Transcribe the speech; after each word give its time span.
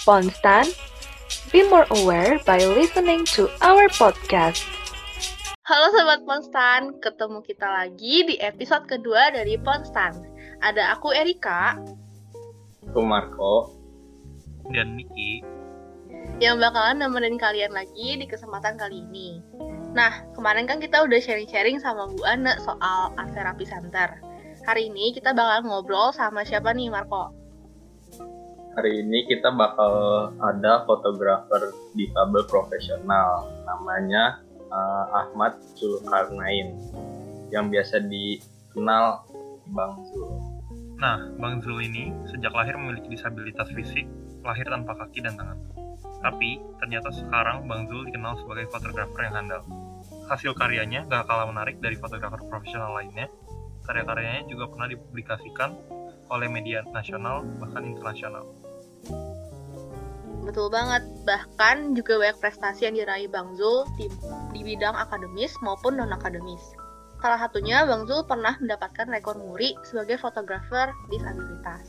Ponstan, 0.00 0.64
be 1.52 1.60
more 1.68 1.84
aware 1.92 2.40
by 2.48 2.56
listening 2.56 3.20
to 3.36 3.52
our 3.60 3.84
podcast. 4.00 4.64
Halo 5.68 5.92
Sobat 5.92 6.24
Ponstan, 6.24 6.96
ketemu 7.04 7.44
kita 7.44 7.68
lagi 7.68 8.24
di 8.24 8.40
episode 8.40 8.88
kedua 8.88 9.28
dari 9.28 9.60
Ponstan. 9.60 10.16
Ada 10.64 10.96
aku 10.96 11.12
Erika. 11.12 11.76
Aku 12.88 13.04
Marco. 13.04 13.76
Dan 14.72 14.96
Miki. 14.96 15.44
Yang 16.40 16.64
bakalan 16.64 17.04
nemenin 17.04 17.36
kalian 17.36 17.76
lagi 17.76 18.16
di 18.16 18.24
kesempatan 18.24 18.80
kali 18.80 19.04
ini. 19.04 19.44
Nah, 19.92 20.24
kemarin 20.32 20.64
kan 20.64 20.80
kita 20.80 21.04
udah 21.04 21.20
sharing-sharing 21.20 21.76
sama 21.76 22.08
Bu 22.08 22.24
Ana 22.24 22.56
soal 22.64 23.12
art 23.20 23.36
therapy 23.36 23.68
center. 23.68 24.16
Hari 24.64 24.88
ini 24.88 25.12
kita 25.12 25.36
bakal 25.36 25.68
ngobrol 25.68 26.08
sama 26.16 26.40
siapa 26.40 26.72
nih 26.72 26.88
Marco? 26.88 27.39
Hari 28.70 29.02
ini 29.02 29.26
kita 29.26 29.50
bakal 29.50 29.92
ada 30.38 30.86
fotografer 30.86 31.74
difabel 31.98 32.46
profesional 32.46 33.50
namanya 33.66 34.38
uh, 34.70 35.26
Ahmad 35.26 35.58
Zulkarnain 35.74 36.78
yang 37.50 37.66
biasa 37.66 37.98
dikenal 38.06 39.26
Bang 39.74 40.06
Zul. 40.06 40.30
Nah, 41.02 41.34
Bang 41.42 41.58
Zul 41.58 41.82
ini 41.82 42.14
sejak 42.30 42.54
lahir 42.54 42.78
memiliki 42.78 43.10
disabilitas 43.10 43.66
fisik, 43.74 44.06
lahir 44.46 44.70
tanpa 44.70 44.94
kaki 45.02 45.18
dan 45.18 45.34
tangan. 45.34 45.58
Tapi, 46.22 46.62
ternyata 46.78 47.10
sekarang 47.10 47.66
Bang 47.66 47.90
Zul 47.90 48.06
dikenal 48.06 48.38
sebagai 48.38 48.70
fotografer 48.70 49.26
yang 49.26 49.34
handal. 49.34 49.66
Hasil 50.30 50.54
karyanya 50.54 51.10
gak 51.10 51.26
kalah 51.26 51.50
menarik 51.50 51.82
dari 51.82 51.98
fotografer 51.98 52.38
profesional 52.46 52.94
lainnya. 52.94 53.26
Karya-karyanya 53.82 54.46
juga 54.46 54.70
pernah 54.70 54.86
dipublikasikan 54.86 55.74
oleh 56.30 56.46
media 56.46 56.86
nasional 56.94 57.42
bahkan 57.58 57.82
internasional. 57.82 58.46
Betul 60.40 60.72
banget, 60.72 61.04
bahkan 61.28 61.92
juga 61.92 62.16
banyak 62.16 62.40
prestasi 62.40 62.88
yang 62.88 62.96
diraih 62.96 63.28
Bang 63.28 63.54
Zul 63.60 63.84
di, 64.00 64.08
di 64.56 64.60
bidang 64.64 64.96
akademis 64.96 65.52
maupun 65.60 66.00
non-akademis. 66.00 66.62
Salah 67.20 67.36
satunya 67.36 67.84
Bang 67.84 68.08
Zul 68.08 68.24
pernah 68.24 68.56
mendapatkan 68.56 69.04
rekor 69.12 69.36
muri 69.36 69.76
sebagai 69.84 70.16
fotografer 70.16 70.88
disabilitas. 71.12 71.84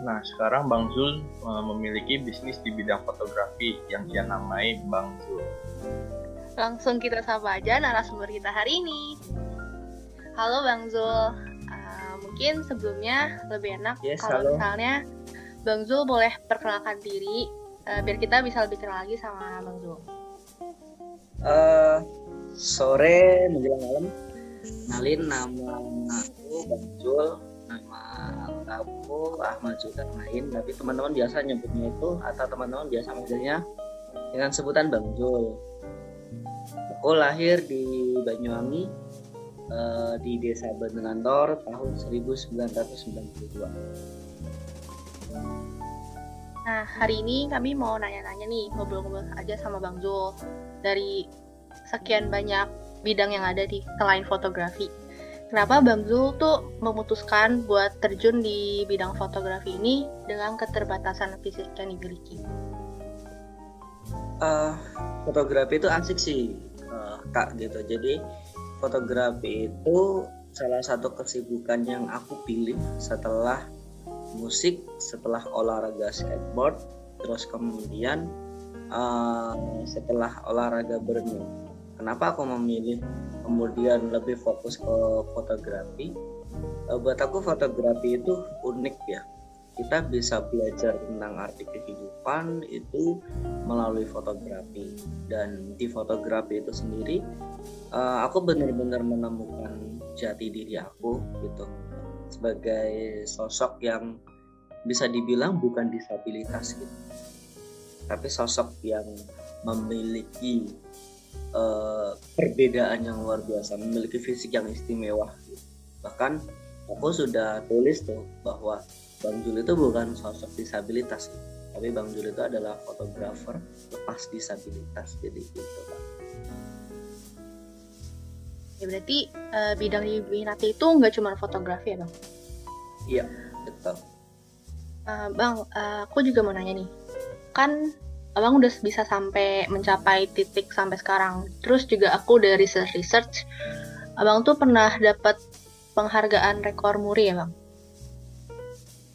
Nah, 0.00 0.20
sekarang 0.24 0.72
Bang 0.72 0.88
Zul 0.96 1.20
uh, 1.44 1.62
memiliki 1.64 2.20
bisnis 2.24 2.56
di 2.64 2.72
bidang 2.72 3.04
fotografi 3.04 3.76
yang 3.92 4.08
dia 4.08 4.24
namai 4.24 4.80
Bang 4.88 5.12
Zul. 5.28 5.44
Langsung 6.56 6.96
kita 6.96 7.20
sapa 7.20 7.60
aja 7.60 7.76
narasumber 7.80 8.32
kita 8.32 8.48
hari 8.48 8.80
ini. 8.80 9.20
Halo 10.34 10.64
Bang 10.64 10.88
Zul, 10.88 11.04
uh, 11.04 12.14
mungkin 12.24 12.64
sebelumnya 12.64 13.44
lebih 13.52 13.76
enak 13.80 14.00
yes, 14.00 14.24
kalau 14.24 14.40
halo. 14.40 14.50
misalnya 14.56 15.04
Bang 15.64 15.88
Zul 15.88 16.04
boleh 16.04 16.28
perkenalkan 16.44 17.00
diri 17.00 17.48
uh, 17.88 18.04
biar 18.04 18.20
kita 18.20 18.44
bisa 18.44 18.68
lebih 18.68 18.84
kenal 18.84 19.00
lagi 19.00 19.16
sama 19.16 19.64
Bang 19.64 19.80
Zul. 19.80 19.96
Uh, 21.40 22.04
sore 22.52 23.48
menjelang 23.48 23.80
malam, 23.80 24.04
kenalin 24.60 25.24
nama 25.24 25.80
aku 26.20 26.68
Bang 26.68 26.84
Zul, 27.00 27.40
nama 27.64 28.04
aku 28.68 29.40
Ahmad 29.40 29.80
Zulkarnain, 29.80 30.52
tapi 30.52 30.76
teman-teman 30.76 31.16
biasa 31.16 31.40
nyebutnya 31.40 31.88
itu 31.88 32.20
atau 32.20 32.44
teman-teman 32.44 32.92
biasa 32.92 33.16
manggilnya 33.16 33.64
dengan 34.36 34.52
sebutan 34.52 34.92
Bang 34.92 35.16
Zul. 35.16 35.56
Aku 37.00 37.16
lahir 37.16 37.64
di 37.64 38.12
Banyuwangi 38.20 38.84
uh, 39.72 40.20
di 40.20 40.36
Desa 40.44 40.76
Benengantor 40.76 41.64
tahun 41.64 41.96
1992. 41.96 44.23
Nah, 46.64 46.88
hari 46.88 47.20
ini 47.20 47.44
kami 47.52 47.76
mau 47.76 48.00
nanya-nanya 48.00 48.48
nih, 48.48 48.72
ngobrol-ngobrol 48.72 49.28
aja 49.36 49.52
sama 49.60 49.76
Bang 49.76 50.00
Zul. 50.00 50.32
Dari 50.80 51.28
sekian 51.92 52.32
banyak 52.32 52.64
bidang 53.04 53.36
yang 53.36 53.44
ada 53.44 53.68
di 53.68 53.84
selain 54.00 54.24
fotografi. 54.24 54.88
Kenapa 55.52 55.84
Bang 55.84 56.08
Zul 56.08 56.32
tuh 56.40 56.64
memutuskan 56.80 57.68
buat 57.68 58.00
terjun 58.00 58.40
di 58.40 58.88
bidang 58.88 59.12
fotografi 59.20 59.76
ini 59.76 60.08
dengan 60.24 60.56
keterbatasan 60.56 61.36
fisik 61.44 61.68
yang 61.76 61.92
dimiliki? 61.92 62.40
Uh, 64.40 64.72
fotografi 65.28 65.76
itu 65.76 65.88
asik 65.92 66.16
sih, 66.16 66.56
uh, 66.88 67.20
kak 67.36 67.60
gitu. 67.60 67.84
Jadi 67.84 68.24
fotografi 68.80 69.68
itu 69.68 70.24
salah 70.56 70.80
satu 70.80 71.12
kesibukan 71.12 71.84
yang 71.84 72.08
aku 72.08 72.40
pilih 72.48 72.80
setelah 72.96 73.68
musik 74.36 74.82
setelah 74.98 75.42
olahraga 75.54 76.10
skateboard 76.10 76.78
terus 77.22 77.48
kemudian 77.48 78.28
uh, 78.92 79.54
setelah 79.88 80.42
olahraga 80.44 81.00
berenang. 81.00 81.70
Kenapa 81.94 82.34
aku 82.34 82.42
memilih 82.44 83.00
kemudian 83.46 84.10
lebih 84.10 84.34
fokus 84.36 84.76
ke 84.76 84.96
fotografi? 85.32 86.12
Uh, 86.90 86.98
buat 87.00 87.16
aku 87.22 87.40
fotografi 87.40 88.18
itu 88.18 88.34
unik 88.66 88.96
ya. 89.08 89.22
Kita 89.74 90.06
bisa 90.06 90.38
belajar 90.54 90.94
tentang 90.94 91.34
arti 91.34 91.66
kehidupan 91.66 92.62
itu 92.70 93.18
melalui 93.66 94.06
fotografi. 94.06 94.94
Dan 95.26 95.74
di 95.74 95.90
fotografi 95.90 96.62
itu 96.62 96.70
sendiri 96.70 97.18
uh, 97.90 98.22
aku 98.26 98.42
benar-benar 98.42 99.02
menemukan 99.02 99.98
jati 100.14 100.46
diri 100.46 100.78
aku 100.78 101.18
gitu 101.42 101.66
sebagai 102.34 103.24
sosok 103.30 103.78
yang 103.80 104.18
bisa 104.84 105.08
dibilang 105.08 105.62
bukan 105.62 105.88
disabilitas 105.88 106.76
gitu. 106.76 106.96
Tapi 108.04 108.28
sosok 108.28 108.84
yang 108.84 109.06
memiliki 109.64 110.68
uh, 111.56 112.12
perbedaan 112.36 113.06
yang 113.06 113.24
luar 113.24 113.40
biasa 113.40 113.80
memiliki 113.80 114.20
fisik 114.20 114.52
yang 114.52 114.68
istimewa. 114.68 115.32
Gitu. 115.48 115.64
bahkan 116.04 116.36
aku 116.84 117.16
sudah 117.16 117.64
tulis 117.64 118.04
tuh 118.04 118.28
bahwa 118.44 118.76
Bang 119.24 119.40
Jul 119.40 119.64
itu 119.64 119.72
bukan 119.72 120.12
sosok 120.12 120.52
disabilitas. 120.52 121.32
Tapi 121.72 121.88
Bang 121.96 122.12
Jul 122.12 122.28
itu 122.28 122.42
adalah 122.44 122.76
fotografer 122.84 123.56
lepas 123.88 124.20
disabilitas 124.28 125.16
jadi 125.24 125.40
gitu 125.40 125.82
Ya 128.84 128.92
berarti 128.92 129.32
uh, 129.56 129.72
bidang 129.80 130.04
yang 130.04 130.28
diminati 130.28 130.76
itu 130.76 130.84
nggak 130.84 131.16
cuma 131.16 131.32
fotografi 131.40 131.96
ya 131.96 132.04
bang? 132.04 132.12
Iya 133.08 133.24
betul. 133.64 133.96
Uh, 135.08 135.28
bang, 135.32 135.64
uh, 135.72 136.04
aku 136.04 136.20
juga 136.20 136.44
mau 136.44 136.52
nanya 136.52 136.84
nih, 136.84 136.88
kan 137.56 137.96
abang 138.36 138.60
udah 138.60 138.68
bisa 138.84 139.08
sampai 139.08 139.64
mencapai 139.72 140.28
titik 140.36 140.68
sampai 140.68 141.00
sekarang. 141.00 141.48
Terus 141.64 141.88
juga 141.88 142.12
aku 142.12 142.36
udah 142.36 142.60
research 142.60 142.92
research, 142.92 143.48
abang 144.20 144.44
tuh 144.44 144.52
pernah 144.52 144.92
dapat 145.00 145.40
penghargaan 145.96 146.60
rekor 146.60 147.00
muri 147.00 147.32
ya 147.32 147.40
bang? 147.40 147.50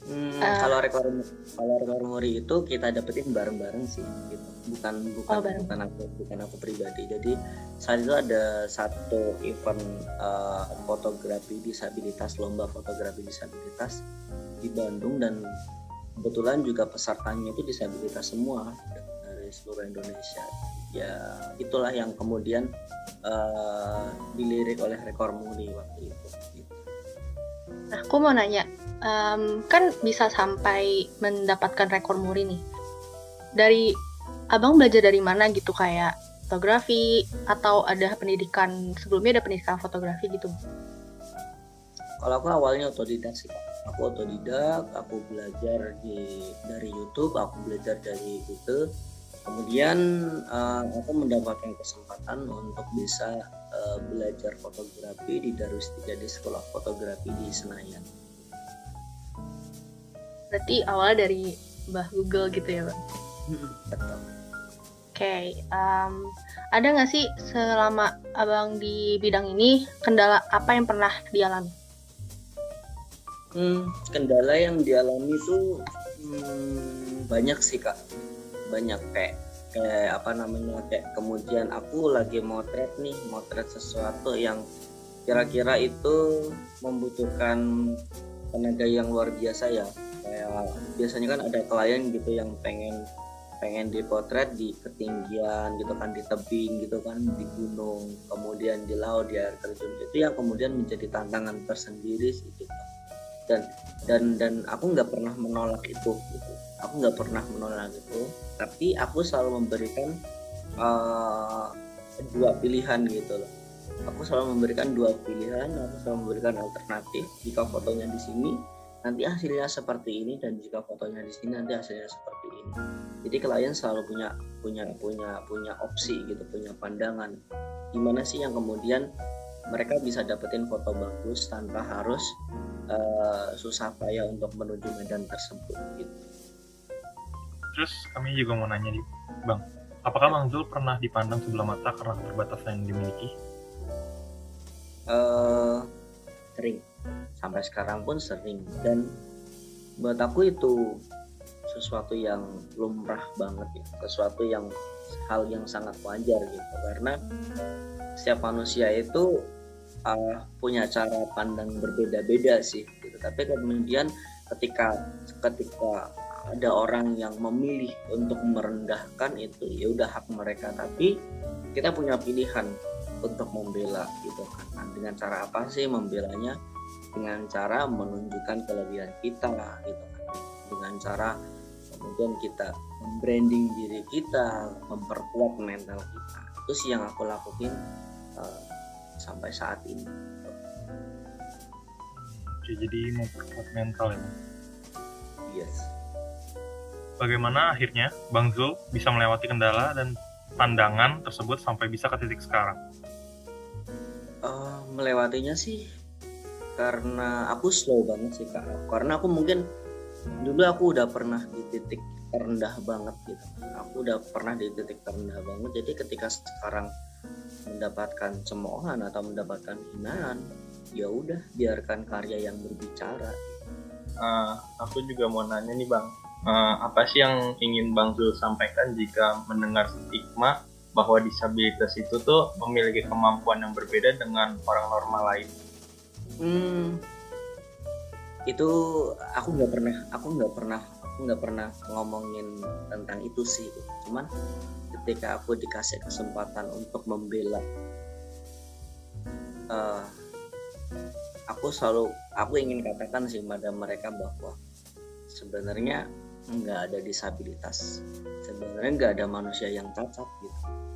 Hmm, 0.09 0.33
uh, 0.41 0.57
kalau 0.57 0.81
rekor 0.81 1.05
kalau 1.53 1.75
rekor 1.85 2.01
muri 2.01 2.41
itu 2.41 2.55
kita 2.65 2.89
dapetin 2.89 3.29
bareng-bareng 3.29 3.85
sih, 3.85 4.01
gitu. 4.33 4.49
bukan 4.73 4.95
bukan 5.13 5.35
oh, 5.37 5.41
bareng. 5.45 5.61
bukan 5.69 5.79
aku 5.85 6.03
bukan 6.17 6.37
aku 6.49 6.55
pribadi. 6.57 7.05
Jadi 7.05 7.37
saat 7.77 8.01
itu 8.01 8.13
ada 8.17 8.65
satu 8.65 9.37
event 9.45 9.77
uh, 10.17 10.65
fotografi 10.89 11.61
disabilitas 11.61 12.41
lomba 12.41 12.65
fotografi 12.65 13.21
disabilitas 13.21 14.01
di 14.65 14.73
Bandung 14.73 15.21
dan 15.21 15.45
kebetulan 16.17 16.65
juga 16.65 16.89
pesertanya 16.89 17.53
itu 17.53 17.61
disabilitas 17.61 18.33
semua 18.33 18.73
dari 19.21 19.53
seluruh 19.53 19.85
Indonesia. 19.85 20.43
Ya 20.89 21.37
itulah 21.61 21.93
yang 21.93 22.17
kemudian 22.17 22.65
uh, 23.21 24.09
dilirik 24.33 24.81
oleh 24.81 24.97
rekor 25.05 25.37
muri 25.37 25.69
waktu 25.69 26.09
itu. 26.09 26.27
Gitu. 26.57 26.73
Nah, 27.89 28.05
aku 28.05 28.15
mau 28.21 28.33
nanya, 28.33 28.65
um, 29.03 29.63
kan 29.67 29.91
bisa 30.03 30.31
sampai 30.31 31.07
mendapatkan 31.23 31.87
rekor 31.91 32.19
muri 32.19 32.47
nih. 32.47 32.61
Dari 33.55 33.83
abang 34.49 34.77
belajar 34.77 35.05
dari 35.05 35.21
mana 35.21 35.49
gitu 35.49 35.73
kayak 35.73 36.17
fotografi 36.49 37.21
atau 37.45 37.85
ada 37.85 38.17
pendidikan 38.17 38.97
sebelumnya 38.97 39.37
ada 39.37 39.43
pendidikan 39.45 39.77
fotografi 39.77 40.25
gitu? 40.33 40.49
Kalau 42.19 42.35
aku 42.35 42.51
awalnya 42.51 42.91
otodidak 42.91 43.31
sih, 43.31 43.47
aku 43.87 44.11
otodidak, 44.11 44.91
aku 44.91 45.23
belajar 45.31 45.95
di 46.03 46.51
dari 46.67 46.91
YouTube, 46.91 47.37
aku 47.37 47.63
belajar 47.63 47.95
dari 48.03 48.43
Google. 48.43 48.91
Kemudian 49.39 49.97
uh, 50.51 50.83
aku 50.99 51.15
mendapatkan 51.15 51.71
kesempatan 51.79 52.43
untuk 52.49 52.85
bisa 52.91 53.39
uh, 53.71 53.97
belajar 54.11 54.51
fotografi 54.59 55.39
di 55.39 55.55
Darustika 55.55 56.11
di 56.11 56.27
sekolah 56.27 56.59
fotografi 56.75 57.31
di 57.39 57.47
Senayan. 57.49 58.28
Berarti 60.49 60.81
awal 60.89 61.17
dari 61.17 61.53
Mbah 61.89 62.09
Google 62.13 62.49
gitu 62.49 62.69
ya, 62.69 62.83
Bang? 62.89 63.01
Betul. 63.89 64.17
Oke, 65.09 65.27
okay, 65.27 65.45
um, 65.75 66.31
ada 66.71 66.95
nggak 66.95 67.11
sih 67.11 67.27
selama 67.51 68.15
abang 68.39 68.79
di 68.79 69.19
bidang 69.19 69.51
ini 69.51 69.83
kendala 69.99 70.39
apa 70.47 70.71
yang 70.73 70.87
pernah 70.87 71.11
dialami? 71.35 71.67
Hmm, 73.51 73.91
kendala 74.13 74.55
yang 74.55 74.79
dialami 74.79 75.35
itu 75.35 75.83
hmm, 76.23 77.27
banyak 77.27 77.59
sih 77.59 77.83
kak, 77.83 77.99
banyak 78.71 79.01
kayak 79.11 79.35
kayak 79.75 80.17
apa 80.17 80.31
namanya 80.33 80.81
kayak 80.89 81.11
kemudian 81.13 81.67
aku 81.69 82.09
lagi 82.09 82.41
motret 82.41 82.89
nih 82.97 83.13
motret 83.29 83.69
sesuatu 83.69 84.33
yang 84.33 84.65
kira-kira 85.29 85.77
itu 85.77 86.49
membutuhkan 86.81 87.91
tenaga 88.49 88.85
yang 88.87 89.13
luar 89.13 89.29
biasa 89.35 89.69
ya 89.69 89.85
kayak 90.29 90.69
biasanya 90.95 91.27
kan 91.33 91.41
ada 91.49 91.59
klien 91.65 92.13
gitu 92.13 92.29
yang 92.37 92.53
pengen 92.61 93.03
pengen 93.59 93.91
dipotret 93.91 94.55
di 94.55 94.71
ketinggian 94.71 95.75
gitu 95.83 95.91
kan 95.99 96.15
di 96.15 96.23
tebing 96.23 96.79
gitu 96.87 97.03
kan 97.03 97.19
di 97.19 97.43
gunung 97.59 98.07
kemudian 98.31 98.87
di 98.87 98.95
laut 98.95 99.27
di 99.27 99.35
air 99.35 99.53
terjun. 99.59 99.91
Itu 99.99 100.15
yang 100.15 100.33
kemudian 100.33 100.71
menjadi 100.79 101.11
tantangan 101.11 101.67
tersendiri 101.67 102.31
sih 102.31 102.47
gitu. 102.55 102.75
Dan 103.51 103.67
dan 104.07 104.23
dan 104.39 104.53
aku 104.71 104.95
nggak 104.95 105.11
pernah 105.11 105.35
menolak 105.35 105.83
itu 105.91 106.15
gitu. 106.15 106.53
Aku 106.87 107.03
nggak 107.03 107.19
pernah 107.19 107.43
menolak 107.51 107.91
itu 107.91 108.21
tapi 108.55 108.95
aku 108.95 109.27
selalu 109.27 109.59
memberikan 109.63 110.15
uh, 110.79 111.75
dua 112.31 112.55
pilihan 112.63 113.03
gitu 113.11 113.43
loh. 113.43 113.51
Aku 114.07 114.23
selalu 114.23 114.55
memberikan 114.55 114.95
dua 114.95 115.11
pilihan 115.27 115.67
aku 115.67 115.95
selalu 115.99 116.17
memberikan 116.23 116.55
alternatif. 116.63 117.27
Jika 117.43 117.67
fotonya 117.67 118.07
di 118.07 118.19
sini 118.23 118.78
nanti 118.99 119.23
hasilnya 119.23 119.67
seperti 119.71 120.23
ini 120.23 120.35
dan 120.43 120.59
jika 120.59 120.83
fotonya 120.83 121.23
di 121.23 121.31
sini 121.31 121.55
nanti 121.55 121.71
hasilnya 121.75 122.07
seperti 122.07 122.45
ini. 122.51 122.71
Jadi 123.27 123.37
klien 123.39 123.73
selalu 123.75 124.01
punya 124.07 124.29
punya 124.59 124.83
punya 124.99 125.31
punya 125.47 125.73
opsi 125.79 126.23
gitu 126.27 126.43
punya 126.51 126.75
pandangan. 126.79 127.35
Gimana 127.95 128.21
sih 128.27 128.43
yang 128.43 128.51
kemudian 128.51 129.07
mereka 129.71 129.95
bisa 130.03 130.25
dapetin 130.25 130.67
foto 130.67 130.91
bagus 130.91 131.47
tanpa 131.47 131.79
harus 131.85 132.21
uh, 132.89 133.55
susah 133.55 133.93
payah 134.01 134.27
untuk 134.27 134.51
menuju 134.57 134.87
medan 134.99 135.23
tersebut 135.29 135.77
gitu. 135.95 136.15
Terus 137.77 137.93
kami 138.11 138.35
juga 138.35 138.59
mau 138.59 138.67
nanya 138.67 138.91
nih 138.91 139.03
bang. 139.47 139.59
Apakah 140.03 140.27
bang 140.31 140.45
Zul 140.51 140.67
pernah 140.67 140.95
dipandang 140.99 141.39
sebelah 141.43 141.75
mata 141.75 141.91
karena 141.95 142.15
keterbatasan 142.19 142.83
yang 142.83 142.95
dimiliki? 142.95 143.29
Uh, 145.09 145.38
sampai 147.39 147.63
sekarang 147.63 148.03
pun 148.03 148.19
sering. 148.19 148.63
Dan 148.83 149.07
buat 149.99 150.19
aku 150.19 150.51
itu 150.51 150.95
sesuatu 151.75 152.15
yang 152.15 152.43
lumrah 152.75 153.23
banget 153.39 153.67
ya. 153.79 153.85
Sesuatu 154.07 154.43
yang 154.43 154.67
hal 155.31 155.47
yang 155.47 155.63
sangat 155.65 155.95
wajar 156.03 156.41
gitu. 156.43 156.75
Karena 156.91 157.15
setiap 158.19 158.43
manusia 158.43 158.91
itu 158.91 159.39
uh, 160.03 160.43
punya 160.59 160.85
cara 160.87 161.27
pandang 161.33 161.71
berbeda-beda 161.79 162.59
sih 162.59 162.83
gitu. 163.03 163.17
Tapi 163.19 163.47
kemudian 163.47 164.11
ketika 164.55 164.95
ketika 165.39 166.11
ada 166.49 166.69
orang 166.71 167.13
yang 167.19 167.35
memilih 167.37 167.93
untuk 168.09 168.39
merendahkan 168.41 169.37
itu 169.37 169.69
ya 169.69 169.87
udah 169.91 170.09
hak 170.09 170.25
mereka. 170.33 170.73
Tapi 170.73 171.19
kita 171.75 171.93
punya 171.93 172.17
pilihan 172.17 172.65
untuk 173.21 173.51
membela 173.51 174.07
gitu 174.25 174.43
kan. 174.73 174.87
Dengan 174.95 175.13
cara 175.15 175.45
apa 175.45 175.67
sih 175.69 175.85
membelanya 175.85 176.57
dengan 177.19 177.43
cara 177.51 177.83
menunjukkan 177.83 178.63
kelebihan 178.63 179.11
kita 179.19 179.51
gitu 179.83 180.05
kan. 180.15 180.23
Dengan 180.71 180.93
cara 181.03 181.29
kemudian 181.99 182.31
kita 182.39 182.71
membranding 183.03 183.67
diri 183.75 183.99
kita 184.07 184.71
memperkuat 184.87 185.59
mental 185.59 185.99
kita. 185.99 186.39
Itu 186.63 186.71
sih 186.79 186.89
yang 186.95 187.03
aku 187.03 187.27
lakuin 187.27 187.75
uh, 188.39 188.61
sampai 189.19 189.51
saat 189.51 189.83
ini. 189.83 190.07
Jadi 192.63 193.01
memperkuat 193.19 193.67
mental 193.75 194.15
ya 194.15 194.23
yes. 195.59 195.83
Bagaimana 197.19 197.75
akhirnya 197.75 198.15
Bang 198.31 198.55
Zul 198.55 198.79
bisa 198.95 199.11
melewati 199.11 199.51
kendala 199.51 199.91
dan 199.91 200.15
pandangan 200.55 201.19
tersebut 201.27 201.59
sampai 201.59 201.91
bisa 201.91 202.07
ke 202.07 202.15
titik 202.15 202.39
sekarang? 202.39 202.79
Uh, 204.39 204.87
melewatinya 204.95 205.51
sih 205.51 205.98
karena 206.79 207.51
aku 207.51 207.67
slow 207.67 208.07
banget 208.07 208.39
sih 208.39 208.47
kak. 208.47 208.63
Karena 208.87 209.19
aku 209.19 209.27
mungkin 209.27 209.67
dulu 210.47 210.63
aku 210.63 210.95
udah 210.95 211.11
pernah 211.11 211.43
di 211.43 211.67
titik 211.75 211.99
terendah 212.31 212.79
banget 212.87 213.15
gitu. 213.27 213.45
Aku 213.83 214.07
udah 214.07 214.23
pernah 214.31 214.55
di 214.55 214.71
titik 214.71 215.03
terendah 215.03 215.43
banget. 215.43 215.83
Jadi 215.83 215.91
ketika 215.99 216.31
sekarang 216.31 216.87
mendapatkan 217.67 218.31
cemoohan 218.47 219.03
atau 219.03 219.19
mendapatkan 219.19 219.75
hinaan 219.91 220.39
ya 220.95 221.11
udah 221.11 221.43
biarkan 221.59 222.07
karya 222.07 222.47
yang 222.47 222.55
berbicara. 222.63 223.35
Uh, 224.15 224.55
aku 224.79 225.03
juga 225.03 225.27
mau 225.27 225.43
nanya 225.43 225.75
nih 225.75 225.83
bang. 225.83 226.07
Uh, 226.47 226.79
apa 226.87 227.03
sih 227.11 227.19
yang 227.19 227.59
ingin 227.59 227.91
bang 227.91 228.15
Zul 228.15 228.31
sampaikan 228.39 228.95
jika 228.95 229.43
mendengar 229.51 229.91
stigma 229.91 230.63
bahwa 230.95 231.19
disabilitas 231.19 231.99
itu 231.99 232.15
tuh 232.23 232.55
memiliki 232.63 233.03
kemampuan 233.03 233.59
yang 233.59 233.75
berbeda 233.75 234.15
dengan 234.15 234.55
orang 234.63 234.87
normal 234.87 235.35
lain 235.35 235.49
hmm, 236.39 236.97
itu 238.47 238.69
aku 239.35 239.49
nggak 239.53 239.71
pernah 239.71 239.95
aku 240.15 240.27
nggak 240.39 240.53
pernah 240.55 240.81
aku 240.81 241.17
nggak 241.27 241.41
pernah 241.43 241.67
ngomongin 241.91 242.63
tentang 242.87 243.19
itu 243.21 243.43
sih. 243.43 243.67
Cuman 244.07 244.25
ketika 244.99 245.37
aku 245.37 245.59
dikasih 245.59 245.99
kesempatan 246.01 246.71
untuk 246.71 247.03
membela 247.05 247.59
uh, 249.69 250.03
aku 251.51 251.69
selalu 251.69 252.09
aku 252.33 252.57
ingin 252.57 252.81
katakan 252.81 253.27
sih 253.27 253.43
pada 253.43 253.69
mereka 253.69 254.09
bahwa 254.09 254.55
sebenarnya 255.27 256.07
nggak 256.49 256.79
ada 256.89 256.97
disabilitas. 257.03 258.01
Sebenarnya 258.47 258.91
nggak 258.95 259.11
ada 259.19 259.25
manusia 259.27 259.69
yang 259.69 259.91
cacat 259.93 260.25
gitu 260.41 260.88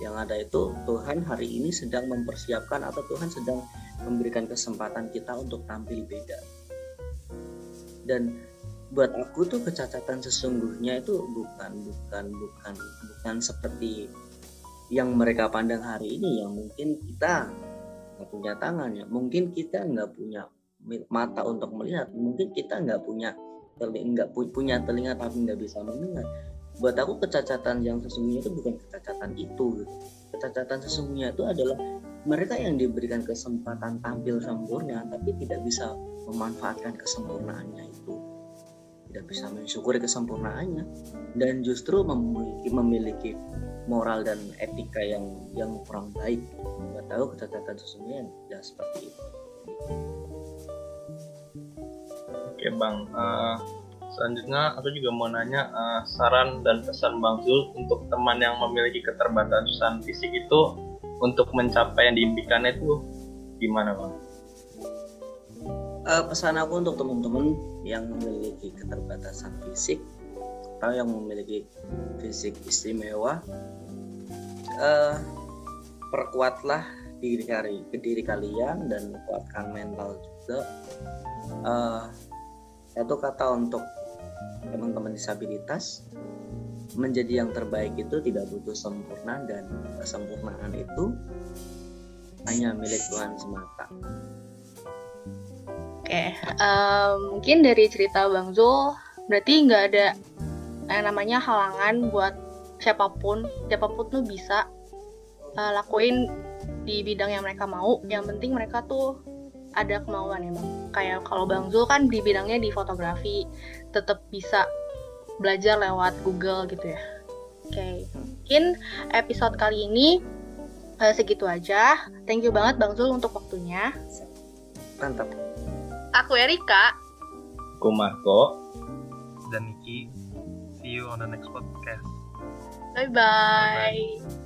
yang 0.00 0.16
ada 0.16 0.32
itu 0.36 0.72
Tuhan 0.88 1.22
hari 1.28 1.60
ini 1.60 1.68
sedang 1.70 2.08
mempersiapkan 2.08 2.80
atau 2.80 3.04
Tuhan 3.04 3.28
sedang 3.28 3.60
memberikan 4.00 4.48
kesempatan 4.48 5.12
kita 5.12 5.36
untuk 5.36 5.68
tampil 5.68 6.08
beda. 6.08 6.40
Dan 8.08 8.40
buat 8.90 9.12
aku 9.12 9.46
tuh 9.46 9.60
kecacatan 9.62 10.24
sesungguhnya 10.24 11.04
itu 11.04 11.14
bukan 11.30 11.72
bukan 11.84 12.24
bukan 12.32 12.74
bukan 13.06 13.36
seperti 13.38 14.10
yang 14.90 15.14
mereka 15.14 15.46
pandang 15.46 15.84
hari 15.84 16.18
ini 16.18 16.42
yang 16.42 16.50
mungkin 16.50 16.98
kita 16.98 17.46
nggak 18.16 18.28
punya 18.32 18.52
tangan 18.56 18.90
ya. 18.96 19.04
Mungkin 19.06 19.52
kita 19.52 19.84
nggak 19.84 20.16
punya 20.16 20.48
mata 21.12 21.44
untuk 21.44 21.70
melihat. 21.76 22.08
Mungkin 22.10 22.56
kita 22.56 22.82
nggak 22.82 23.04
punya 23.04 23.36
telinga 23.80 24.28
nggak 24.28 24.52
punya 24.52 24.76
telinga 24.84 25.16
tapi 25.16 25.36
nggak 25.48 25.56
bisa 25.56 25.80
mendengar 25.80 26.28
buat 26.80 26.96
aku 26.96 27.20
kecacatan 27.20 27.84
yang 27.84 28.00
sesungguhnya 28.00 28.40
itu 28.40 28.50
bukan 28.56 28.74
kecacatan 28.80 29.36
itu 29.36 29.84
gitu. 29.84 29.94
kecacatan 30.32 30.78
sesungguhnya 30.80 31.36
itu 31.36 31.44
adalah 31.44 31.76
mereka 32.24 32.56
yang 32.56 32.80
diberikan 32.80 33.20
kesempatan 33.24 34.00
tampil 34.00 34.40
sempurna 34.40 35.04
tapi 35.08 35.36
tidak 35.40 35.60
bisa 35.64 35.92
memanfaatkan 36.28 36.92
kesempurnaannya 36.96 37.84
itu. 37.88 38.14
Tidak 39.10 39.24
bisa 39.26 39.50
mensyukuri 39.50 39.98
kesempurnaannya. 39.98 40.84
Dan 41.34 41.66
justru 41.66 42.06
memiliki 42.06 42.70
memiliki 42.70 43.30
moral 43.90 44.22
dan 44.22 44.38
etika 44.62 45.02
yang 45.02 45.26
yang 45.56 45.80
kurang 45.88 46.14
baik. 46.14 46.38
Nggak 46.94 47.06
tahu 47.10 47.24
kecacatan 47.34 47.74
sesungguhnya 47.74 48.22
ya 48.52 48.60
seperti 48.62 49.10
itu. 49.10 49.22
Oke 52.54 52.68
bang. 52.76 52.96
Uh, 53.10 53.56
selanjutnya 54.14 54.74
aku 54.78 54.90
juga 54.94 55.10
mau 55.14 55.28
nanya 55.30 55.70
uh, 55.70 56.00
saran 56.06 56.62
dan 56.66 56.82
pesan 56.82 57.22
bang 57.22 57.36
Zul 57.46 57.72
untuk 57.78 58.06
teman 58.10 58.42
yang 58.42 58.58
memiliki 58.58 59.00
keterbatasan 59.06 60.02
fisik 60.02 60.30
itu 60.34 60.60
untuk 61.20 61.52
mencapai 61.52 62.10
yang 62.10 62.16
diimpikannya 62.16 62.80
itu 62.80 63.04
gimana 63.60 63.94
bang? 63.94 64.12
Uh, 66.08 66.22
pesan 66.32 66.56
aku 66.56 66.80
untuk 66.80 66.96
teman-teman 66.96 67.54
yang 67.84 68.08
memiliki 68.08 68.72
keterbatasan 68.72 69.52
fisik 69.68 70.00
atau 70.80 70.96
yang 70.96 71.12
memiliki 71.12 71.68
fisik 72.16 72.56
istimewa, 72.64 73.44
uh, 74.80 75.14
perkuatlah 76.08 76.88
diri 77.20 77.44
kali 77.44 77.84
diri 78.00 78.24
kalian 78.24 78.88
dan 78.88 79.12
kuatkan 79.28 79.76
mental 79.76 80.16
juga. 80.16 80.64
Uh, 81.60 82.08
satu 82.96 83.20
kata 83.20 83.44
untuk 83.54 83.84
teman-teman 84.70 85.12
disabilitas 85.12 86.04
menjadi 86.98 87.44
yang 87.44 87.50
terbaik 87.54 87.94
itu 87.94 88.18
tidak 88.18 88.50
butuh 88.50 88.74
sempurna 88.74 89.46
dan 89.46 89.66
kesempurnaan 90.02 90.74
itu 90.74 91.14
hanya 92.50 92.74
milik 92.74 92.98
Tuhan 93.12 93.36
semata. 93.38 93.86
Oke, 96.00 96.08
okay, 96.10 96.34
um, 96.58 97.38
mungkin 97.38 97.62
dari 97.62 97.86
cerita 97.86 98.26
Bang 98.26 98.50
Zul, 98.50 98.96
berarti 99.30 99.70
nggak 99.70 99.82
ada 99.94 100.06
yang 100.90 101.06
namanya 101.06 101.38
halangan 101.38 102.10
buat 102.10 102.34
siapa 102.82 103.14
pun, 103.22 103.46
siapa 103.70 103.86
pun 103.86 104.10
tuh 104.10 104.26
bisa 104.26 104.66
uh, 105.54 105.70
lakuin 105.78 106.26
di 106.82 107.06
bidang 107.06 107.30
yang 107.30 107.46
mereka 107.46 107.68
mau. 107.68 108.02
Yang 108.10 108.34
penting 108.34 108.58
mereka 108.58 108.82
tuh 108.90 109.22
ada 109.78 110.02
kemauan 110.02 110.42
ya 110.42 110.50
bang 110.50 110.68
kayak 110.90 111.18
kalau 111.22 111.46
bang 111.46 111.70
Zul 111.70 111.86
kan 111.86 112.10
di 112.10 112.18
bidangnya 112.18 112.58
di 112.58 112.74
fotografi 112.74 113.46
tetap 113.90 114.22
bisa 114.30 114.66
belajar 115.38 115.78
lewat 115.78 116.14
Google 116.22 116.66
gitu 116.70 116.94
ya 116.94 117.00
oke 117.66 117.88
mungkin 118.14 118.78
episode 119.14 119.54
kali 119.58 119.86
ini 119.86 120.24
uh, 120.98 121.12
segitu 121.14 121.46
aja 121.46 122.10
thank 122.26 122.42
you 122.42 122.50
banget 122.54 122.78
bang 122.78 122.92
Zul 122.94 123.14
untuk 123.14 123.34
waktunya 123.34 123.94
mantap 124.98 125.30
aku 126.14 126.34
Erika 126.36 127.00
Aku 127.80 127.96
Marco. 127.96 128.60
Dan 129.48 129.72
Niki. 129.72 130.12
See 130.84 131.00
you 131.00 131.08
on 131.08 131.24
the 131.24 131.26
next 131.32 131.48
podcast. 131.48 132.04
bye 132.92 133.08
bye, 133.08 133.16
bye, 133.16 133.96
-bye. 133.96 134.36